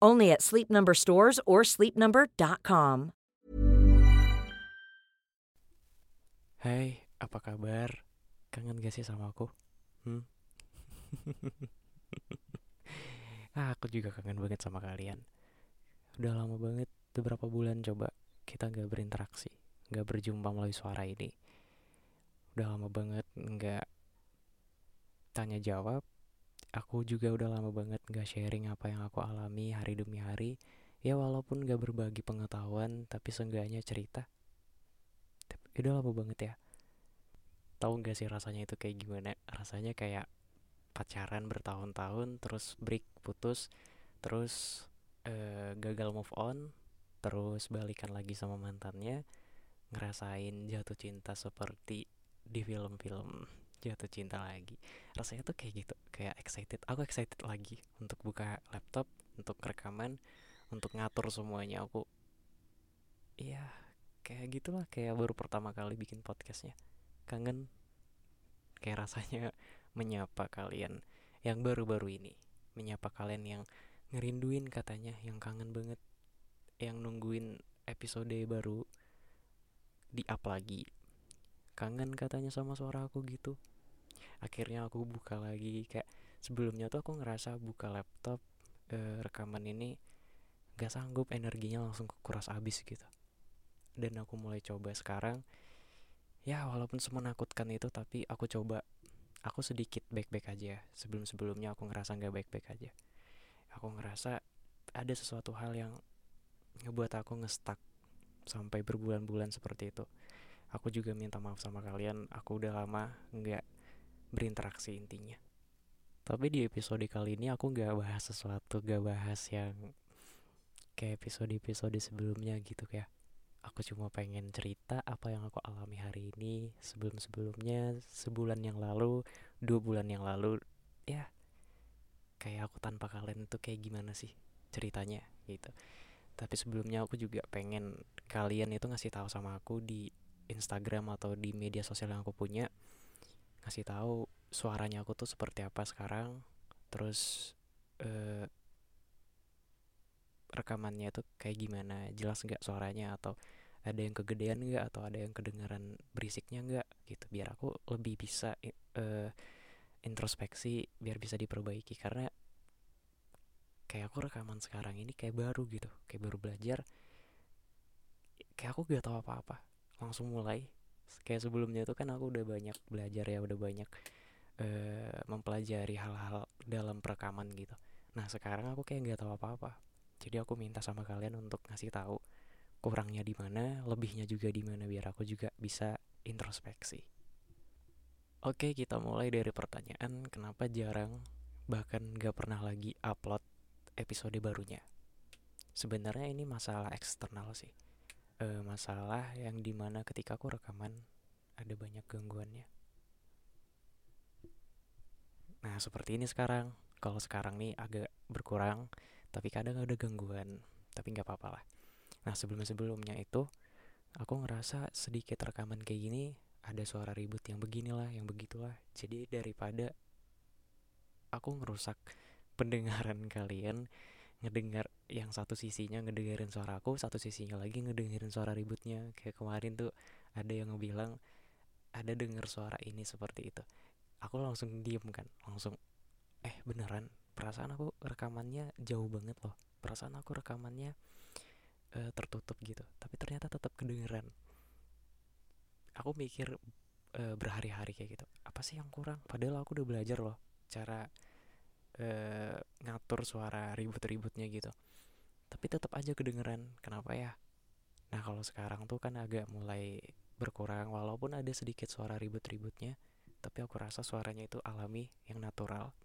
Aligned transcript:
Only 0.00 0.32
at 0.32 0.40
Sleep 0.40 0.72
Number 0.72 0.96
stores 0.96 1.36
or 1.44 1.60
sleepnumber.com. 1.60 3.12
Hai, 6.60 7.08
apa 7.20 7.38
kabar? 7.40 8.04
Kangen 8.52 8.80
gak 8.80 8.92
sih 8.92 9.04
sama 9.04 9.32
aku? 9.32 9.48
Hmm? 10.04 10.24
ah, 13.60 13.76
aku 13.76 13.88
juga 13.88 14.12
kangen 14.12 14.40
banget 14.40 14.60
sama 14.60 14.80
kalian. 14.80 15.24
Udah 16.20 16.36
lama 16.36 16.60
banget, 16.60 16.88
beberapa 17.16 17.48
bulan 17.48 17.80
coba 17.80 18.12
kita 18.44 18.68
gak 18.68 18.92
berinteraksi, 18.92 19.48
gak 19.88 20.04
berjumpa 20.04 20.52
melalui 20.52 20.76
suara 20.76 21.08
ini. 21.08 21.32
Udah 22.56 22.76
lama 22.76 22.92
banget 22.92 23.24
gak 23.56 23.88
tanya 25.32 25.56
jawab, 25.60 26.04
aku 26.70 27.02
juga 27.02 27.34
udah 27.34 27.48
lama 27.50 27.70
banget 27.74 27.98
gak 28.06 28.26
sharing 28.26 28.70
apa 28.70 28.90
yang 28.90 29.02
aku 29.02 29.22
alami 29.22 29.74
hari 29.74 29.98
demi 29.98 30.22
hari. 30.22 30.58
Ya 31.00 31.16
walaupun 31.16 31.64
gak 31.64 31.80
berbagi 31.80 32.22
pengetahuan 32.22 33.08
tapi 33.10 33.30
seenggaknya 33.34 33.82
cerita. 33.82 34.28
Tapi 35.50 35.76
udah 35.82 36.02
lama 36.02 36.10
banget 36.14 36.38
ya. 36.52 36.54
Tahu 37.80 38.04
gak 38.04 38.14
sih 38.18 38.28
rasanya 38.30 38.68
itu 38.68 38.76
kayak 38.78 38.96
gimana? 39.02 39.34
Rasanya 39.48 39.96
kayak 39.96 40.30
pacaran 40.92 41.46
bertahun-tahun 41.46 42.42
terus 42.42 42.74
break 42.82 43.06
putus 43.22 43.70
terus 44.20 44.84
uh, 45.24 45.72
gagal 45.78 46.12
move 46.12 46.30
on 46.36 46.74
terus 47.24 47.70
balikan 47.70 48.12
lagi 48.12 48.34
sama 48.34 48.58
mantannya 48.58 49.24
ngerasain 49.94 50.66
jatuh 50.68 50.98
cinta 50.98 51.32
seperti 51.38 52.06
di 52.42 52.60
film-film 52.66 53.59
jatuh 53.80 54.10
cinta 54.12 54.36
lagi. 54.38 54.76
Rasanya 55.16 55.42
tuh 55.42 55.56
kayak 55.56 55.72
gitu 55.84 55.94
kayak 56.12 56.36
excited. 56.36 56.80
Aku 56.84 57.00
excited 57.00 57.40
lagi 57.40 57.80
untuk 57.96 58.20
buka 58.20 58.60
laptop 58.70 59.08
untuk 59.40 59.56
rekaman 59.64 60.20
untuk 60.68 60.92
ngatur 60.94 61.32
semuanya. 61.32 61.88
Aku 61.88 62.04
iya 63.40 63.64
kayak 64.20 64.60
gitulah 64.60 64.84
kayak 64.92 65.16
baru 65.16 65.32
pertama 65.32 65.72
kali 65.72 65.96
bikin 65.96 66.20
podcastnya. 66.20 66.76
Kangen 67.24 67.72
kayak 68.84 69.08
rasanya 69.08 69.56
menyapa 69.98 70.46
kalian 70.52 71.00
yang 71.40 71.64
baru-baru 71.64 72.20
ini. 72.20 72.36
Menyapa 72.76 73.08
kalian 73.10 73.44
yang 73.48 73.62
ngerinduin 74.12 74.68
katanya 74.68 75.16
yang 75.24 75.40
kangen 75.40 75.72
banget 75.72 75.98
yang 76.82 77.00
nungguin 77.00 77.60
episode 77.86 78.32
baru 78.48 78.84
di 80.10 80.26
up 80.26 80.42
lagi 80.50 80.82
kangen 81.80 82.12
katanya 82.12 82.52
sama 82.52 82.76
suara 82.76 83.08
aku 83.08 83.24
gitu. 83.24 83.56
Akhirnya 84.44 84.84
aku 84.84 85.08
buka 85.08 85.40
lagi 85.40 85.88
kayak 85.88 86.04
sebelumnya 86.44 86.92
tuh 86.92 87.00
aku 87.00 87.16
ngerasa 87.16 87.56
buka 87.56 87.88
laptop 87.88 88.44
e, 88.92 89.24
rekaman 89.24 89.64
ini 89.64 89.96
gak 90.76 90.92
sanggup 90.92 91.32
energinya 91.32 91.80
langsung 91.80 92.04
kuras 92.20 92.52
habis 92.52 92.84
gitu. 92.84 93.08
Dan 93.96 94.20
aku 94.20 94.36
mulai 94.36 94.60
coba 94.60 94.92
sekarang 94.92 95.40
ya 96.44 96.68
walaupun 96.68 97.00
semenakutkan 97.00 97.68
itu 97.72 97.88
tapi 97.88 98.28
aku 98.28 98.44
coba 98.44 98.84
aku 99.40 99.64
sedikit 99.64 100.04
baik-baik 100.12 100.52
aja 100.52 100.84
sebelum 100.92 101.24
sebelumnya 101.24 101.72
aku 101.72 101.88
ngerasa 101.88 102.20
nggak 102.20 102.32
baik-baik 102.32 102.66
aja. 102.76 102.92
Aku 103.80 103.88
ngerasa 103.96 104.44
ada 104.92 105.14
sesuatu 105.16 105.56
hal 105.56 105.72
yang 105.72 105.92
ngebuat 106.84 107.24
aku 107.24 107.40
ngestak 107.40 107.80
sampai 108.44 108.84
berbulan-bulan 108.84 109.52
seperti 109.52 109.92
itu 109.92 110.04
aku 110.70 110.90
juga 110.94 111.14
minta 111.14 111.42
maaf 111.42 111.58
sama 111.58 111.82
kalian 111.82 112.30
aku 112.30 112.62
udah 112.62 112.72
lama 112.74 113.10
nggak 113.34 113.64
berinteraksi 114.30 114.94
intinya. 114.94 115.38
Tapi 116.22 116.46
di 116.46 116.62
episode 116.62 117.02
kali 117.10 117.34
ini 117.34 117.50
aku 117.50 117.74
gak 117.74 117.90
bahas 117.96 118.22
sesuatu 118.22 118.78
gak 118.78 119.02
bahas 119.02 119.40
yang 119.50 119.74
kayak 120.94 121.18
episode-episode 121.18 121.96
sebelumnya 121.98 122.54
gitu 122.62 122.86
ya 122.92 123.08
aku 123.64 123.84
cuma 123.84 124.08
pengen 124.08 124.48
cerita 124.52 125.04
apa 125.04 125.32
yang 125.32 125.44
aku 125.44 125.60
alami 125.64 126.00
hari 126.00 126.32
ini 126.32 126.72
sebelum-sebelumnya 126.80 128.00
sebulan 128.08 128.60
yang 128.64 128.80
lalu 128.80 129.24
dua 129.60 129.80
bulan 129.80 130.08
yang 130.08 130.24
lalu. 130.24 130.60
Ya 131.04 131.28
kayak 132.40 132.72
aku 132.72 132.80
tanpa 132.80 133.12
kalian 133.12 133.44
itu 133.44 133.56
kayak 133.60 133.84
gimana 133.84 134.16
sih 134.16 134.32
ceritanya 134.72 135.20
gitu. 135.44 135.68
Tapi 136.36 136.54
sebelumnya 136.56 137.04
aku 137.04 137.20
juga 137.20 137.44
pengen 137.52 138.00
kalian 138.32 138.72
itu 138.72 138.88
ngasih 138.88 139.12
tahu 139.12 139.28
sama 139.28 139.60
aku 139.60 139.84
di 139.84 140.08
Instagram 140.50 141.14
atau 141.14 141.38
di 141.38 141.54
media 141.54 141.86
sosial 141.86 142.10
yang 142.10 142.26
aku 142.26 142.34
punya 142.34 142.66
ngasih 143.62 143.86
tahu 143.86 144.26
suaranya 144.50 145.06
aku 145.06 145.14
tuh 145.14 145.28
seperti 145.30 145.62
apa 145.62 145.86
sekarang 145.86 146.42
terus 146.90 147.52
uh, 148.02 148.44
rekamannya 150.50 151.14
tuh 151.14 151.22
kayak 151.38 151.56
gimana 151.56 152.10
jelas 152.10 152.42
nggak 152.42 152.58
suaranya 152.58 153.14
atau 153.14 153.38
ada 153.86 154.00
yang 154.02 154.12
kegedean 154.12 154.60
nggak 154.60 154.92
atau 154.92 155.06
ada 155.06 155.22
yang 155.22 155.32
kedengaran 155.32 155.96
berisiknya 156.12 156.60
nggak 156.60 156.88
gitu. 157.06 157.24
Biar 157.30 157.54
aku 157.54 157.72
lebih 157.96 158.18
bisa 158.18 158.52
uh, 158.98 159.30
introspeksi 160.04 160.84
biar 161.00 161.16
bisa 161.16 161.38
diperbaiki. 161.40 161.94
Karena 161.96 162.28
kayak 163.90 164.06
aku 164.06 164.30
rekaman 164.30 164.62
sekarang 164.62 164.94
ini 165.02 165.18
kayak 165.18 165.34
baru 165.34 165.66
gitu 165.66 165.90
kayak 166.06 166.22
baru 166.22 166.38
belajar 166.38 166.78
kayak 168.54 168.70
aku 168.70 168.86
gak 168.86 169.02
tahu 169.02 169.18
apa-apa 169.18 169.58
langsung 170.00 170.32
mulai. 170.32 170.66
Kayak 171.22 171.46
sebelumnya 171.46 171.84
tuh 171.84 171.94
kan 171.94 172.08
aku 172.10 172.32
udah 172.32 172.44
banyak 172.48 172.76
belajar 172.88 173.24
ya 173.28 173.38
udah 173.44 173.58
banyak 173.60 173.88
uh, 174.64 175.18
mempelajari 175.28 175.96
hal-hal 176.00 176.48
dalam 176.64 177.04
perekaman 177.04 177.52
gitu. 177.54 177.76
Nah 178.16 178.26
sekarang 178.26 178.72
aku 178.72 178.82
kayak 178.82 179.04
nggak 179.04 179.20
tahu 179.20 179.36
apa-apa. 179.36 179.76
Jadi 180.20 180.40
aku 180.40 180.56
minta 180.56 180.80
sama 180.80 181.04
kalian 181.04 181.36
untuk 181.38 181.60
ngasih 181.68 181.92
tahu 181.92 182.18
kurangnya 182.80 183.20
di 183.20 183.36
mana 183.36 183.84
lebihnya 183.84 184.24
juga 184.24 184.48
di 184.48 184.64
mana 184.64 184.88
biar 184.88 185.12
aku 185.12 185.22
juga 185.28 185.52
bisa 185.56 185.96
introspeksi. 186.24 187.00
Oke 188.40 188.72
kita 188.72 188.96
mulai 188.96 189.28
dari 189.28 189.52
pertanyaan 189.52 190.24
kenapa 190.32 190.64
jarang 190.72 191.20
bahkan 191.68 192.16
gak 192.16 192.32
pernah 192.32 192.64
lagi 192.64 192.96
upload 193.04 193.44
episode 194.00 194.36
barunya? 194.40 194.80
Sebenarnya 195.76 196.32
ini 196.32 196.48
masalah 196.48 196.88
eksternal 196.96 197.52
sih 197.52 197.89
uh, 198.40 198.62
masalah 198.64 199.30
yang 199.36 199.60
di 199.60 199.76
mana 199.76 200.02
ketika 200.02 200.34
aku 200.34 200.56
rekaman 200.56 200.92
ada 201.60 201.74
banyak 201.76 202.04
gangguannya. 202.08 202.66
Nah 205.60 205.76
seperti 205.76 206.16
ini 206.16 206.24
sekarang. 206.24 206.72
Kalau 207.00 207.16
sekarang 207.16 207.56
nih 207.56 207.72
agak 207.80 208.12
berkurang, 208.28 208.92
tapi 209.32 209.48
kadang 209.48 209.80
ada 209.80 209.92
gangguan. 209.96 210.60
Tapi 210.92 211.16
nggak 211.16 211.24
apa-apa 211.24 211.48
lah. 211.60 211.64
Nah 212.28 212.36
sebelum-sebelumnya 212.36 213.16
itu 213.16 213.48
aku 214.16 214.34
ngerasa 214.44 214.92
sedikit 214.92 215.40
rekaman 215.40 215.80
kayak 215.80 216.00
gini 216.00 216.24
ada 216.64 216.84
suara 216.84 217.16
ribut 217.16 217.40
yang 217.48 217.60
beginilah, 217.60 218.12
yang 218.12 218.28
begitulah. 218.28 218.76
Jadi 218.92 219.28
daripada 219.28 219.92
aku 221.32 221.60
ngerusak 221.60 221.96
pendengaran 222.56 223.28
kalian, 223.32 223.88
ngedengar 224.40 224.88
yang 225.12 225.28
satu 225.30 225.52
sisinya 225.52 226.00
ngedengerin 226.00 226.48
suara 226.48 226.80
aku 226.80 226.96
satu 226.96 227.20
sisinya 227.20 227.60
lagi 227.60 227.84
ngedengerin 227.84 228.32
suara 228.32 228.56
ributnya. 228.56 229.12
Kayak 229.12 229.36
kemarin 229.36 229.76
tuh 229.76 229.92
ada 230.32 230.52
yang 230.52 230.72
ngebilang 230.72 231.20
ada 231.92 232.12
denger 232.16 232.46
suara 232.48 232.78
ini 232.86 233.04
seperti 233.04 233.52
itu. 233.52 233.62
Aku 234.24 234.40
langsung 234.40 234.72
diem 234.80 235.04
kan 235.12 235.28
langsung 235.44 235.76
eh 236.40 236.56
beneran 236.64 237.08
perasaan 237.36 237.76
aku 237.76 237.92
rekamannya 238.00 238.72
jauh 238.80 239.08
banget 239.12 239.36
loh. 239.44 239.56
Perasaan 239.80 240.16
aku 240.16 240.40
rekamannya 240.40 240.92
uh, 241.96 242.10
tertutup 242.16 242.56
gitu 242.64 242.84
tapi 242.96 243.14
ternyata 243.20 243.52
tetap 243.52 243.76
kedengeran. 243.76 244.24
Aku 246.00 246.16
mikir 246.16 246.56
uh, 246.56 247.34
berhari-hari 247.36 247.92
kayak 247.92 248.16
gitu 248.16 248.26
apa 248.46 248.60
sih 248.64 248.80
yang 248.80 248.88
kurang? 248.88 249.20
Padahal 249.28 249.60
aku 249.60 249.76
udah 249.76 249.86
belajar 249.86 250.16
loh 250.20 250.40
cara 250.70 251.04
uh, 251.98 252.58
ngatur 252.86 253.26
suara 253.26 253.74
ribut-ributnya 253.74 254.46
gitu. 254.46 254.70
Tapi 255.50 255.66
tetap 255.66 255.90
aja 255.98 256.14
kedengeran. 256.14 256.70
Kenapa 256.78 257.18
ya? 257.18 257.34
Nah 258.14 258.20
kalau 258.22 258.42
sekarang 258.42 258.86
tuh 258.86 259.02
kan 259.02 259.18
agak 259.18 259.50
mulai 259.50 259.98
berkurang 260.38 260.94
walaupun 260.94 261.36
ada 261.36 261.52
sedikit 261.52 261.90
suara 261.90 262.16
ribut-ributnya 262.16 262.96
tapi 263.40 263.64
aku 263.64 263.80
rasa 263.80 264.04
suaranya 264.04 264.44
itu 264.44 264.60
alami 264.62 265.08
yang 265.24 265.40
natural. 265.40 265.96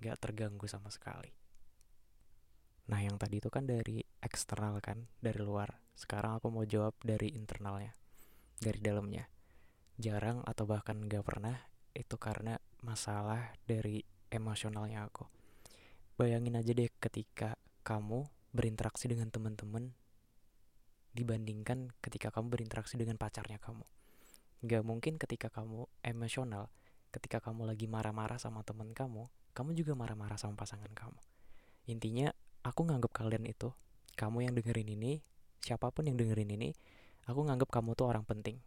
Gak 0.00 0.20
terganggu 0.20 0.68
sama 0.68 0.92
sekali. 0.92 1.32
Nah 2.92 3.00
yang 3.00 3.16
tadi 3.16 3.40
itu 3.40 3.48
kan 3.48 3.64
dari 3.64 4.04
eksternal 4.20 4.78
kan 4.84 5.08
dari 5.20 5.40
luar. 5.40 5.80
Sekarang 5.96 6.40
aku 6.40 6.52
mau 6.52 6.64
jawab 6.64 6.96
dari 7.00 7.32
internalnya 7.32 7.96
dari 8.60 8.80
dalamnya. 8.80 9.24
Jarang 9.96 10.44
atau 10.44 10.68
bahkan 10.68 11.00
gak 11.08 11.24
pernah 11.24 11.56
itu 11.96 12.16
karena 12.20 12.60
masalah 12.84 13.56
dari 13.64 14.04
emosionalnya 14.30 15.04
aku 15.06 15.26
bayangin 16.20 16.52
aja 16.60 16.76
deh 16.76 16.92
ketika 17.00 17.56
kamu 17.80 18.28
berinteraksi 18.52 19.08
dengan 19.08 19.32
teman-teman 19.32 19.96
dibandingkan 21.16 21.96
ketika 22.04 22.28
kamu 22.28 22.52
berinteraksi 22.52 23.00
dengan 23.00 23.16
pacarnya 23.16 23.56
kamu. 23.56 23.88
Gak 24.68 24.84
mungkin 24.84 25.16
ketika 25.16 25.48
kamu 25.48 25.88
emosional, 26.04 26.68
ketika 27.08 27.40
kamu 27.40 27.64
lagi 27.64 27.88
marah-marah 27.88 28.36
sama 28.36 28.60
teman 28.60 28.92
kamu, 28.92 29.32
kamu 29.56 29.72
juga 29.72 29.96
marah-marah 29.96 30.36
sama 30.36 30.60
pasangan 30.60 30.92
kamu. 30.92 31.16
Intinya, 31.88 32.28
aku 32.60 32.84
nganggap 32.84 33.16
kalian 33.16 33.48
itu, 33.48 33.72
kamu 34.20 34.44
yang 34.44 34.52
dengerin 34.52 34.92
ini, 34.92 35.24
siapa 35.64 35.88
pun 35.88 36.04
yang 36.04 36.20
dengerin 36.20 36.52
ini, 36.52 36.76
aku 37.24 37.48
nganggap 37.48 37.72
kamu 37.72 37.96
tuh 37.96 38.12
orang 38.12 38.28
penting. 38.28 38.60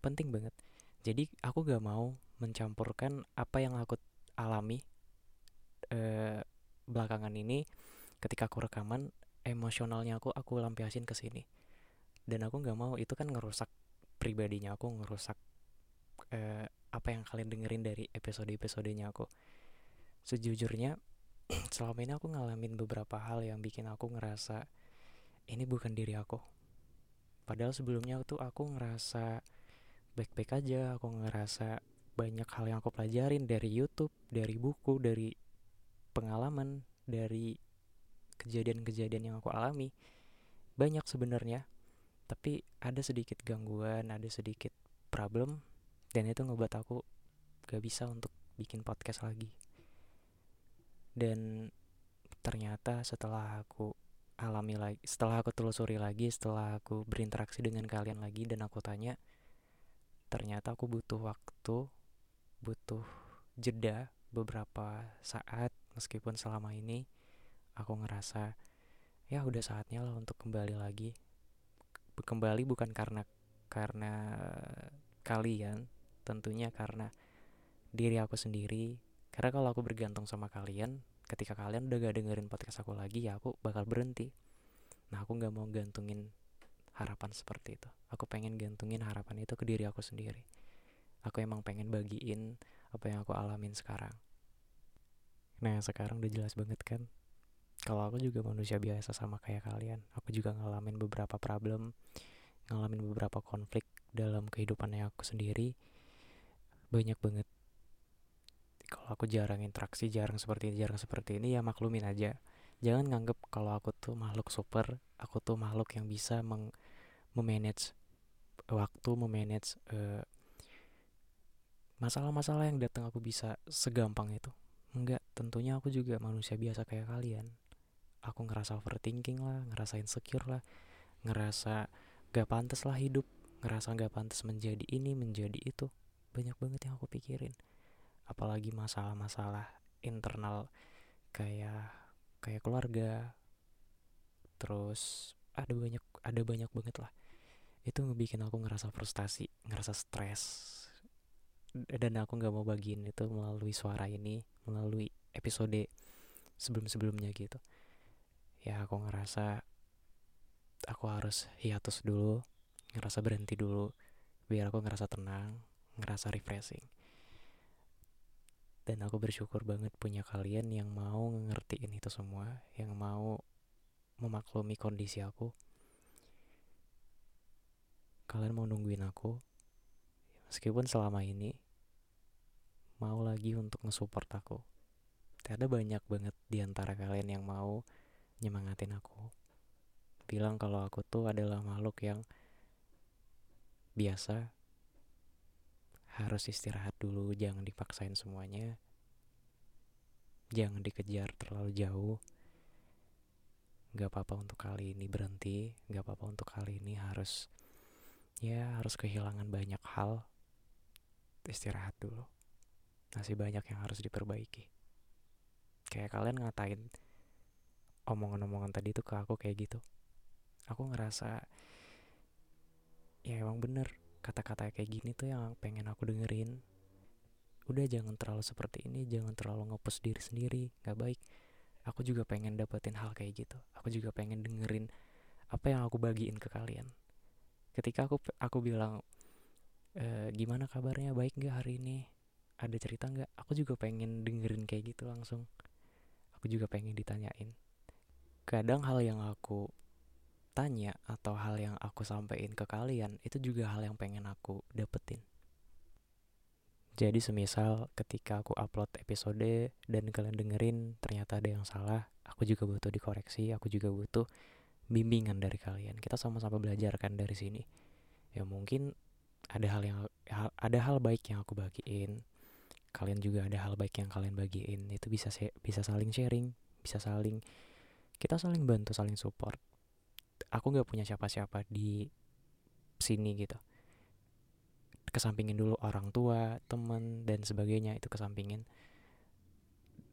Penting 0.00 0.32
banget. 0.32 0.56
Jadi, 1.04 1.28
aku 1.44 1.60
gak 1.62 1.84
mau 1.84 2.16
mencampurkan 2.40 3.22
apa 3.36 3.60
yang 3.60 3.76
aku 3.76 4.00
alami 4.40 4.80
eh, 5.90 6.40
belakangan 6.86 7.34
ini 7.34 7.66
ketika 8.22 8.46
aku 8.46 8.64
rekaman 8.64 9.10
emosionalnya 9.46 10.18
aku 10.18 10.34
aku 10.34 10.58
lampiasin 10.58 11.06
ke 11.06 11.14
sini. 11.14 11.42
Dan 12.26 12.42
aku 12.42 12.62
nggak 12.62 12.78
mau 12.78 12.98
itu 12.98 13.14
kan 13.14 13.30
ngerusak 13.30 13.70
pribadinya 14.18 14.74
aku 14.74 14.90
ngerusak 14.98 15.38
eh, 16.34 16.66
apa 16.66 17.08
yang 17.12 17.22
kalian 17.22 17.48
dengerin 17.52 17.82
dari 17.86 18.04
episode-episodenya 18.10 19.14
aku. 19.14 19.28
Sejujurnya 20.26 20.98
selama 21.74 22.02
ini 22.02 22.12
aku 22.18 22.26
ngalamin 22.34 22.74
beberapa 22.74 23.22
hal 23.22 23.46
yang 23.46 23.62
bikin 23.62 23.86
aku 23.86 24.10
ngerasa 24.10 24.66
ini 25.46 25.62
bukan 25.62 25.94
diri 25.94 26.18
aku. 26.18 26.42
Padahal 27.46 27.70
sebelumnya 27.70 28.18
tuh 28.26 28.42
aku 28.42 28.74
ngerasa 28.74 29.38
baik-baik 30.18 30.50
aja 30.64 30.96
aku 30.98 31.12
ngerasa 31.22 31.78
banyak 32.16 32.48
hal 32.48 32.64
yang 32.66 32.80
aku 32.80 32.90
pelajarin 32.90 33.44
dari 33.44 33.68
YouTube 33.68 34.10
dari 34.32 34.56
buku 34.56 34.96
dari 34.96 35.28
pengalaman 36.16 36.80
dari 37.04 37.60
kejadian-kejadian 38.40 39.28
yang 39.28 39.36
aku 39.44 39.52
alami 39.52 39.92
banyak 40.80 41.04
sebenarnya 41.04 41.68
tapi 42.24 42.64
ada 42.80 43.04
sedikit 43.04 43.44
gangguan 43.44 44.08
ada 44.08 44.26
sedikit 44.32 44.72
problem 45.12 45.60
dan 46.16 46.32
itu 46.32 46.40
ngebuat 46.40 46.72
aku 46.80 47.04
gak 47.68 47.82
bisa 47.84 48.08
untuk 48.08 48.32
bikin 48.56 48.80
podcast 48.80 49.20
lagi. 49.20 49.52
Dan 51.12 51.68
ternyata 52.40 53.04
setelah 53.04 53.60
aku 53.60 53.92
alami 54.40 54.76
lagi 54.80 55.00
setelah 55.04 55.40
aku 55.40 55.52
telusuri 55.52 55.96
lagi 55.96 56.28
setelah 56.28 56.76
aku 56.76 57.04
berinteraksi 57.08 57.64
dengan 57.64 57.88
kalian 57.88 58.20
lagi 58.20 58.44
dan 58.44 58.60
aku 58.64 58.84
tanya 58.84 59.16
ternyata 60.28 60.76
aku 60.76 60.84
butuh 60.84 61.16
waktu 61.32 61.88
butuh 62.60 63.04
jeda 63.56 64.12
beberapa 64.28 65.08
saat 65.24 65.72
meskipun 65.96 66.36
selama 66.36 66.76
ini 66.76 67.08
aku 67.72 67.96
ngerasa 67.96 68.52
ya 69.32 69.42
udah 69.42 69.64
saatnya 69.64 70.04
lah 70.04 70.14
untuk 70.14 70.36
kembali 70.38 70.76
lagi. 70.76 71.16
Kembali 72.16 72.62
bukan 72.68 72.92
karena 72.92 73.24
karena 73.72 74.12
kalian 75.26 75.88
tentunya 76.22 76.68
karena 76.70 77.10
diri 77.90 78.20
aku 78.20 78.36
sendiri. 78.36 79.00
Karena 79.32 79.50
kalau 79.52 79.68
aku 79.72 79.80
bergantung 79.84 80.28
sama 80.28 80.52
kalian 80.52 81.00
ketika 81.26 81.58
kalian 81.58 81.90
udah 81.90 81.98
gak 81.98 82.14
dengerin 82.22 82.46
podcast 82.46 82.86
aku 82.86 82.94
lagi 82.94 83.26
ya 83.26 83.36
aku 83.36 83.58
bakal 83.60 83.84
berhenti. 83.84 84.30
Nah 85.12 85.24
aku 85.26 85.36
gak 85.36 85.52
mau 85.52 85.66
gantungin 85.68 86.30
harapan 86.96 87.30
seperti 87.36 87.76
itu. 87.76 87.90
Aku 88.08 88.24
pengen 88.24 88.56
gantungin 88.56 89.04
harapan 89.04 89.44
itu 89.44 89.52
ke 89.58 89.68
diri 89.68 89.84
aku 89.84 90.00
sendiri. 90.00 90.40
Aku 91.26 91.42
emang 91.42 91.60
pengen 91.60 91.90
bagiin 91.92 92.56
apa 92.94 93.12
yang 93.12 93.26
aku 93.26 93.34
alamin 93.34 93.74
sekarang 93.74 94.14
nah 95.64 95.80
sekarang 95.80 96.20
udah 96.20 96.30
jelas 96.32 96.52
banget 96.52 96.80
kan 96.84 97.08
kalau 97.86 98.02
aku 98.02 98.18
juga 98.18 98.42
manusia 98.42 98.82
biasa 98.82 99.14
sama 99.14 99.38
kayak 99.38 99.70
kalian. 99.70 100.02
Aku 100.18 100.34
juga 100.34 100.50
ngalamin 100.50 100.98
beberapa 100.98 101.38
problem 101.38 101.94
ngalamin 102.66 102.98
beberapa 102.98 103.38
konflik 103.38 103.86
dalam 104.10 104.50
kehidupannya 104.50 105.06
aku 105.06 105.22
sendiri. 105.22 105.78
Banyak 106.90 107.14
banget. 107.22 107.46
Kalau 108.90 109.14
aku 109.14 109.30
jarang 109.30 109.62
interaksi 109.62 110.10
jarang 110.10 110.34
seperti 110.34 110.74
ini 110.74 110.82
jarang 110.82 110.98
seperti 110.98 111.38
ini 111.38 111.54
ya 111.54 111.62
maklumin 111.62 112.02
aja. 112.02 112.34
Jangan 112.82 113.06
nganggep 113.06 113.38
kalau 113.54 113.70
aku 113.78 113.94
tuh 113.94 114.18
makhluk 114.18 114.50
super 114.50 114.98
aku 115.22 115.38
tuh 115.38 115.54
makhluk 115.54 115.94
yang 115.94 116.10
bisa 116.10 116.42
meng 116.42 116.74
memanage 117.38 117.94
waktu 118.66 119.10
memanage 119.14 119.78
uh, 119.94 120.26
masalah-masalah 122.02 122.66
yang 122.68 122.82
datang 122.82 123.08
aku 123.08 123.22
bisa 123.22 123.56
segampang 123.70 124.28
itu 124.34 124.50
enggak 124.96 125.20
tentunya 125.36 125.76
aku 125.76 125.92
juga 125.92 126.16
manusia 126.16 126.56
biasa 126.56 126.88
kayak 126.88 127.12
kalian. 127.12 127.52
Aku 128.24 128.48
ngerasa 128.48 128.80
overthinking 128.80 129.38
lah 129.38 129.62
ngerasa 129.68 130.00
insecure 130.00 130.42
lah 130.48 130.62
ngerasa 131.22 131.86
gak 132.32 132.48
pantas 132.48 132.82
lah 132.88 132.96
hidup 132.98 133.28
ngerasa 133.60 133.94
gak 133.94 134.12
pantas 134.16 134.42
menjadi 134.42 134.82
ini 134.88 135.12
menjadi 135.12 135.60
itu. 135.60 135.92
Banyak 136.32 136.56
banget 136.56 136.88
yang 136.88 136.96
aku 136.96 137.06
pikirin. 137.06 137.52
Apalagi 138.26 138.72
masalah-masalah 138.72 139.68
internal 140.02 140.72
kayak 141.30 141.92
kayak 142.40 142.64
keluarga 142.64 143.36
terus 144.56 145.32
ada 145.52 145.76
banyak 145.76 146.02
ada 146.24 146.40
banyak 146.40 146.70
banget 146.72 146.96
lah. 146.98 147.12
Itu 147.84 148.02
ngebikin 148.02 148.42
aku 148.42 148.58
ngerasa 148.64 148.90
frustasi 148.90 149.46
ngerasa 149.68 149.92
stres 149.94 150.42
dan 151.84 152.16
aku 152.16 152.40
nggak 152.40 152.54
mau 152.54 152.64
bagiin 152.64 153.04
itu 153.04 153.28
melalui 153.28 153.76
suara 153.76 154.08
ini 154.08 154.55
melalui 154.66 155.14
episode 155.32 155.88
sebelum-sebelumnya 156.60 157.30
gitu. 157.32 157.56
Ya 158.66 158.82
aku 158.82 158.98
ngerasa 159.06 159.62
aku 160.90 161.04
harus 161.08 161.48
hiatus 161.62 162.02
dulu 162.02 162.42
ngerasa 162.96 163.20
berhenti 163.20 163.54
dulu 163.56 163.92
biar 164.46 164.68
aku 164.70 164.82
ngerasa 164.82 165.06
tenang 165.06 165.62
ngerasa 165.96 166.32
refreshing. 166.32 166.84
Dan 168.86 169.02
aku 169.02 169.18
bersyukur 169.18 169.66
banget 169.66 169.90
punya 169.98 170.22
kalian 170.22 170.70
yang 170.70 170.86
mau 170.94 171.26
ngertiin 171.26 171.90
itu 171.90 172.06
semua 172.06 172.62
yang 172.78 172.94
mau 172.94 173.42
memaklumi 174.22 174.78
kondisi 174.78 175.18
aku. 175.20 175.50
Kalian 178.30 178.54
mau 178.54 178.66
nungguin 178.66 179.02
aku 179.02 179.38
meskipun 180.46 180.86
selama 180.86 181.26
ini 181.26 181.54
mau 182.96 183.20
lagi 183.20 183.52
untuk 183.52 183.84
ngesupport 183.84 184.28
aku. 184.40 184.58
Ada 185.46 185.68
banyak 185.68 186.02
banget 186.10 186.34
di 186.48 186.58
antara 186.64 186.96
kalian 186.96 187.38
yang 187.38 187.44
mau 187.44 187.84
nyemangatin 188.40 188.96
aku. 188.96 189.30
Bilang 190.26 190.58
kalau 190.58 190.82
aku 190.82 191.06
tuh 191.06 191.30
adalah 191.30 191.62
makhluk 191.62 192.02
yang 192.02 192.24
biasa. 193.94 194.50
Harus 196.16 196.48
istirahat 196.48 196.96
dulu 196.96 197.36
jangan 197.36 197.62
dipaksain 197.62 198.16
semuanya. 198.16 198.80
Jangan 200.50 200.80
dikejar 200.80 201.36
terlalu 201.36 201.76
jauh. 201.76 202.16
Gak 203.92 204.08
apa-apa 204.08 204.40
untuk 204.40 204.58
kali 204.58 204.96
ini 204.96 205.06
berhenti. 205.06 205.76
Gak 205.86 206.02
apa-apa 206.02 206.24
untuk 206.32 206.48
kali 206.48 206.80
ini 206.80 206.96
harus 206.96 207.52
ya 208.40 208.80
harus 208.80 208.96
kehilangan 208.98 209.46
banyak 209.46 209.80
hal. 209.84 210.26
Istirahat 211.46 211.94
dulu 212.02 212.26
masih 213.16 213.32
banyak 213.32 213.64
yang 213.64 213.80
harus 213.80 214.04
diperbaiki. 214.04 214.68
Kayak 215.88 216.12
kalian 216.12 216.36
ngatain 216.44 216.92
omongan-omongan 218.04 218.76
tadi 218.76 218.92
tuh 218.92 219.02
ke 219.02 219.16
aku 219.16 219.40
kayak 219.40 219.56
gitu. 219.66 219.78
Aku 220.68 220.92
ngerasa 220.92 221.40
ya 223.24 223.42
emang 223.42 223.58
bener 223.58 223.88
kata-kata 224.20 224.70
kayak 224.70 224.90
gini 224.90 225.10
tuh 225.16 225.32
yang 225.32 225.56
pengen 225.58 225.88
aku 225.88 226.04
dengerin. 226.04 226.60
Udah 227.66 227.88
jangan 227.88 228.14
terlalu 228.14 228.44
seperti 228.44 228.86
ini 228.86 229.08
jangan 229.08 229.32
terlalu 229.32 229.74
ngepus 229.74 230.04
diri 230.04 230.22
sendiri 230.22 230.64
nggak 230.84 230.98
baik. 231.00 231.20
Aku 231.88 232.02
juga 232.02 232.26
pengen 232.28 232.58
dapetin 232.58 232.98
hal 233.00 233.16
kayak 233.16 233.46
gitu. 233.46 233.58
Aku 233.78 233.88
juga 233.88 234.12
pengen 234.12 234.44
dengerin 234.44 234.92
apa 235.48 235.66
yang 235.70 235.86
aku 235.86 235.96
bagiin 235.96 236.36
ke 236.36 236.50
kalian. 236.50 236.90
Ketika 237.72 238.10
aku 238.10 238.18
aku 238.42 238.58
bilang 238.58 239.00
e, 239.94 240.30
gimana 240.34 240.66
kabarnya? 240.66 241.14
Baik 241.14 241.38
nggak 241.38 241.62
hari 241.62 241.78
ini 241.78 242.15
ada 242.56 242.76
cerita 242.80 243.08
nggak 243.08 243.30
aku 243.36 243.52
juga 243.56 243.76
pengen 243.76 244.24
dengerin 244.24 244.64
kayak 244.64 244.96
gitu 244.96 245.08
langsung 245.08 245.44
aku 246.36 246.48
juga 246.48 246.66
pengen 246.68 246.96
ditanyain 246.96 247.52
kadang 248.48 248.84
hal 248.86 249.02
yang 249.02 249.20
aku 249.20 249.68
tanya 250.56 250.96
atau 251.04 251.36
hal 251.36 251.60
yang 251.60 251.76
aku 251.82 252.06
sampaikan 252.06 252.56
ke 252.56 252.64
kalian 252.64 253.20
itu 253.20 253.36
juga 253.42 253.68
hal 253.76 253.84
yang 253.84 253.96
pengen 253.98 254.24
aku 254.24 254.64
dapetin 254.72 255.20
jadi 256.96 257.20
semisal 257.20 257.92
ketika 257.92 258.40
aku 258.40 258.56
upload 258.56 258.88
episode 258.96 259.68
dan 259.84 260.04
kalian 260.08 260.32
dengerin 260.32 260.78
ternyata 260.96 261.36
ada 261.44 261.52
yang 261.52 261.64
salah, 261.68 262.08
aku 262.24 262.48
juga 262.48 262.64
butuh 262.64 262.88
dikoreksi, 262.88 263.52
aku 263.52 263.68
juga 263.68 263.92
butuh 263.92 264.24
bimbingan 264.88 265.36
dari 265.36 265.60
kalian. 265.60 266.00
Kita 266.00 266.16
sama-sama 266.16 266.56
belajar 266.56 266.96
kan 266.96 267.12
dari 267.20 267.36
sini. 267.36 267.60
Ya 268.32 268.48
mungkin 268.48 268.96
ada 269.52 269.68
hal 269.76 269.84
yang 269.84 269.98
ada 270.56 270.78
hal 270.80 270.96
baik 271.04 271.20
yang 271.28 271.44
aku 271.44 271.52
bagiin. 271.52 272.24
Kalian 272.96 273.20
juga 273.20 273.44
ada 273.44 273.60
hal 273.60 273.76
baik 273.76 274.00
yang 274.00 274.08
kalian 274.08 274.32
bagiin. 274.32 274.88
Itu 274.88 275.12
bisa 275.12 275.28
bisa 275.60 275.84
saling 275.84 276.08
sharing, 276.16 276.56
bisa 276.80 276.96
saling 276.96 277.44
kita 278.16 278.40
saling 278.40 278.64
bantu, 278.64 278.96
saling 278.96 279.20
support. 279.20 279.60
Aku 280.48 280.72
nggak 280.72 280.88
punya 280.88 281.04
siapa-siapa 281.04 281.68
di 281.68 282.08
sini 282.96 283.36
gitu 283.36 283.60
kesampingin 285.16 285.56
dulu 285.56 285.80
orang 285.80 286.12
tua 286.12 286.60
temen 286.68 287.24
dan 287.24 287.40
sebagainya 287.40 287.96
itu 287.96 288.10
kesampingin 288.12 288.68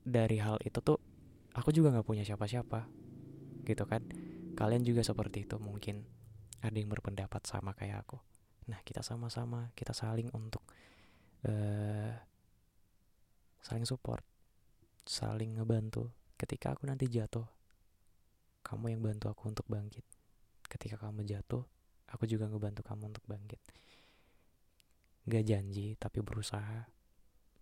dari 0.04 0.40
hal 0.40 0.60
itu 0.64 0.80
tuh 0.80 1.00
aku 1.52 1.76
juga 1.76 1.92
nggak 1.92 2.08
punya 2.08 2.24
siapa-siapa 2.24 2.88
gitu 3.68 3.84
kan 3.84 4.04
kalian 4.56 4.84
juga 4.88 5.02
seperti 5.04 5.44
itu 5.44 5.60
mungkin 5.60 6.08
ada 6.64 6.76
yang 6.76 6.88
berpendapat 6.88 7.44
sama 7.44 7.76
kayak 7.76 8.08
aku 8.08 8.16
nah 8.72 8.80
kita 8.88 9.04
sama-sama 9.04 9.76
kita 9.76 9.92
saling 9.92 10.32
untuk 10.32 10.64
uh, 11.48 12.16
saling 13.64 13.88
support 13.88 14.24
saling 15.04 15.60
ngebantu. 15.60 16.12
Ketika 16.40 16.76
aku 16.76 16.88
nanti 16.88 17.08
jatuh 17.08 17.46
kamu 18.64 18.96
yang 18.96 19.02
bantu 19.04 19.32
aku 19.32 19.52
untuk 19.52 19.68
bangkit. 19.68 20.04
Ketika 20.68 21.00
kamu 21.00 21.28
jatuh 21.28 21.64
aku 22.12 22.24
juga 22.28 22.48
ngebantu 22.48 22.84
kamu 22.84 23.12
untuk 23.12 23.26
bangkit. 23.28 23.60
Gak 25.28 25.44
janji 25.48 25.96
tapi 26.00 26.20
berusaha. 26.24 26.88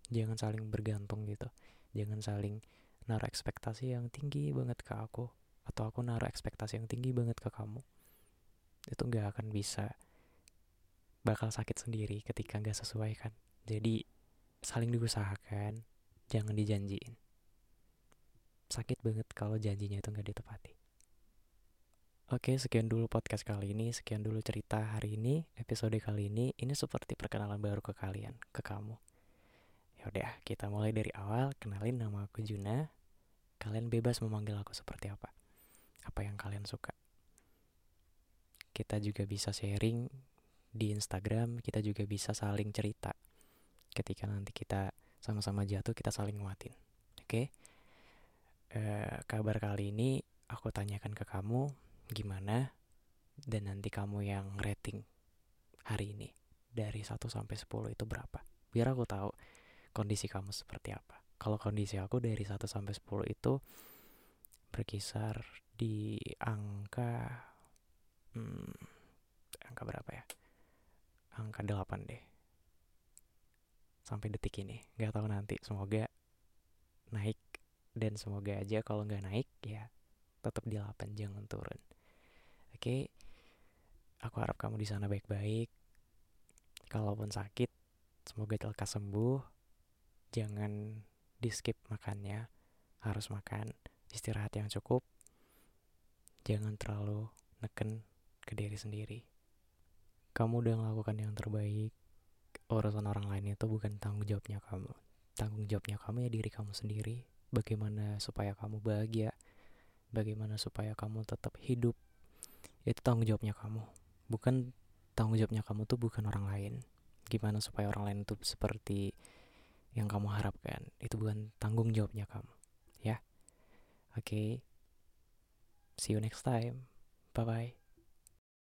Jangan 0.09 0.37
saling 0.37 0.65
bergantung 0.69 1.25
gitu. 1.29 1.49
Jangan 1.93 2.21
saling 2.21 2.61
naruh 3.09 3.27
ekspektasi 3.27 3.97
yang 3.97 4.09
tinggi 4.13 4.53
banget 4.53 4.81
ke 4.85 4.93
aku 4.93 5.25
atau 5.65 5.83
aku 5.89 6.01
naruh 6.01 6.29
ekspektasi 6.29 6.77
yang 6.77 6.87
tinggi 6.89 7.13
banget 7.13 7.37
ke 7.37 7.49
kamu. 7.49 7.81
Itu 8.89 9.05
gak 9.09 9.37
akan 9.37 9.53
bisa 9.53 9.93
bakal 11.21 11.53
sakit 11.53 11.85
sendiri 11.85 12.25
ketika 12.25 12.57
gak 12.57 12.77
sesuai 12.77 13.13
kan. 13.17 13.33
Jadi 13.69 14.01
saling 14.61 14.89
diusahakan 14.89 15.90
jangan 16.31 16.55
dijanjiin 16.55 17.19
sakit 18.71 19.03
banget 19.03 19.27
kalau 19.35 19.59
janjinya 19.59 19.99
itu 19.99 20.09
gak 20.15 20.27
ditepati 20.31 20.81
Oke, 22.31 22.55
sekian 22.55 22.87
dulu 22.87 23.11
podcast 23.11 23.43
kali 23.43 23.75
ini, 23.75 23.91
sekian 23.91 24.23
dulu 24.23 24.39
cerita 24.39 24.95
hari 24.95 25.19
ini, 25.19 25.43
episode 25.59 25.99
kali 25.99 26.31
ini. 26.31 26.55
Ini 26.55 26.71
seperti 26.71 27.19
perkenalan 27.19 27.59
baru 27.59 27.83
ke 27.83 27.91
kalian, 27.91 28.39
ke 28.55 28.63
kamu. 28.63 28.95
Ya 29.99 30.07
udah, 30.07 30.31
kita 30.47 30.71
mulai 30.71 30.95
dari 30.95 31.11
awal. 31.11 31.51
Kenalin 31.59 31.99
nama 31.99 32.23
aku 32.23 32.39
Juna. 32.39 32.87
Kalian 33.59 33.91
bebas 33.91 34.23
memanggil 34.23 34.55
aku 34.55 34.71
seperti 34.71 35.11
apa. 35.11 35.27
Apa 36.07 36.23
yang 36.23 36.39
kalian 36.39 36.63
suka. 36.63 36.95
Kita 38.71 39.03
juga 39.03 39.27
bisa 39.27 39.51
sharing 39.51 40.07
di 40.71 40.95
Instagram, 40.95 41.59
kita 41.59 41.83
juga 41.83 42.07
bisa 42.07 42.31
saling 42.31 42.71
cerita. 42.71 43.11
Ketika 43.91 44.23
nanti 44.23 44.55
kita 44.55 44.95
sama-sama 45.21 45.61
jatuh, 45.69 45.93
kita 45.93 46.09
saling 46.09 46.41
nguatin. 46.41 46.73
Oke? 47.21 47.53
Uh, 48.73 49.21
kabar 49.29 49.61
kali 49.61 49.93
ini 49.93 50.17
aku 50.49 50.73
tanyakan 50.73 51.13
ke 51.13 51.27
kamu 51.27 51.69
gimana 52.09 52.73
dan 53.37 53.69
nanti 53.69 53.93
kamu 53.93 54.25
yang 54.25 54.57
rating 54.57 55.05
hari 55.85 56.17
ini? 56.17 56.33
Dari 56.71 57.05
1 57.05 57.21
sampai 57.21 57.53
10 57.53 57.93
itu 57.93 58.03
berapa? 58.09 58.41
Biar 58.73 58.97
aku 58.97 59.05
tahu 59.05 59.29
kondisi 59.93 60.25
kamu 60.25 60.49
seperti 60.49 60.95
apa. 60.95 61.21
Kalau 61.37 61.61
kondisi 61.61 62.01
aku 62.01 62.17
dari 62.17 62.41
1 62.41 62.57
sampai 62.65 62.95
10 62.95 63.27
itu 63.29 63.53
berkisar 64.71 65.37
di 65.75 66.17
angka 66.41 67.27
hmm, 68.33 68.73
angka 69.69 69.83
berapa 69.85 70.09
ya? 70.15 70.23
Angka 71.37 71.61
8 71.61 72.09
deh 72.09 72.30
sampai 74.03 74.33
detik 74.33 74.61
ini 74.61 74.81
nggak 74.97 75.13
tahu 75.15 75.25
nanti 75.29 75.55
semoga 75.63 76.07
naik 77.11 77.39
dan 77.95 78.15
semoga 78.15 78.57
aja 78.57 78.79
kalau 78.81 79.03
nggak 79.03 79.23
naik 79.23 79.47
ya 79.63 79.91
tetap 80.41 80.63
di 80.65 80.79
8 80.79 81.13
jangan 81.13 81.43
turun 81.45 81.79
Oke, 82.81 83.13
aku 84.25 84.41
harap 84.41 84.57
kamu 84.57 84.81
di 84.81 84.89
sana 84.89 85.05
baik-baik. 85.05 85.69
Kalaupun 86.89 87.29
sakit, 87.29 87.69
semoga 88.25 88.57
lekas 88.57 88.97
sembuh. 88.97 89.37
Jangan 90.33 90.97
di 91.37 91.49
skip 91.53 91.77
makannya, 91.93 92.49
harus 93.05 93.29
makan 93.29 93.69
istirahat 94.09 94.49
yang 94.57 94.65
cukup. 94.65 95.05
Jangan 96.41 96.73
terlalu 96.81 97.29
neken 97.61 98.01
ke 98.41 98.57
diri 98.57 98.81
sendiri. 98.81 99.19
Kamu 100.33 100.65
udah 100.65 100.81
melakukan 100.81 101.21
yang 101.21 101.37
terbaik. 101.37 101.93
Urusan 102.71 103.03
orang 103.03 103.27
lain 103.27 103.51
itu 103.51 103.67
bukan 103.67 103.99
tanggung 103.99 104.23
jawabnya 104.23 104.63
kamu. 104.63 104.91
Tanggung 105.35 105.67
jawabnya 105.67 105.99
kamu 105.99 106.17
ya 106.25 106.29
diri 106.31 106.49
kamu 106.49 106.71
sendiri. 106.71 107.27
Bagaimana 107.51 108.15
supaya 108.23 108.55
kamu 108.55 108.79
bahagia? 108.79 109.35
Bagaimana 110.15 110.55
supaya 110.55 110.95
kamu 110.95 111.27
tetap 111.27 111.59
hidup 111.59 111.99
itu 112.85 112.99
tanggung 113.01 113.27
jawabnya 113.27 113.53
kamu 113.53 113.81
bukan 114.31 114.73
tanggung 115.13 115.37
jawabnya 115.37 115.61
kamu 115.61 115.85
tuh 115.85 115.99
bukan 116.01 116.25
orang 116.25 116.45
lain 116.49 116.73
gimana 117.29 117.61
supaya 117.61 117.91
orang 117.93 118.03
lain 118.09 118.19
tuh 118.25 118.41
seperti 118.41 119.13
yang 119.93 120.09
kamu 120.09 120.31
harapkan 120.33 120.81
itu 120.97 121.19
bukan 121.19 121.53
tanggung 121.61 121.93
jawabnya 121.93 122.25
kamu 122.25 122.51
ya 123.05 123.21
oke 124.17 124.25
okay. 124.25 124.49
see 125.99 126.17
you 126.17 126.21
next 126.23 126.41
time 126.41 126.89
bye 127.35 127.45
bye 127.45 127.80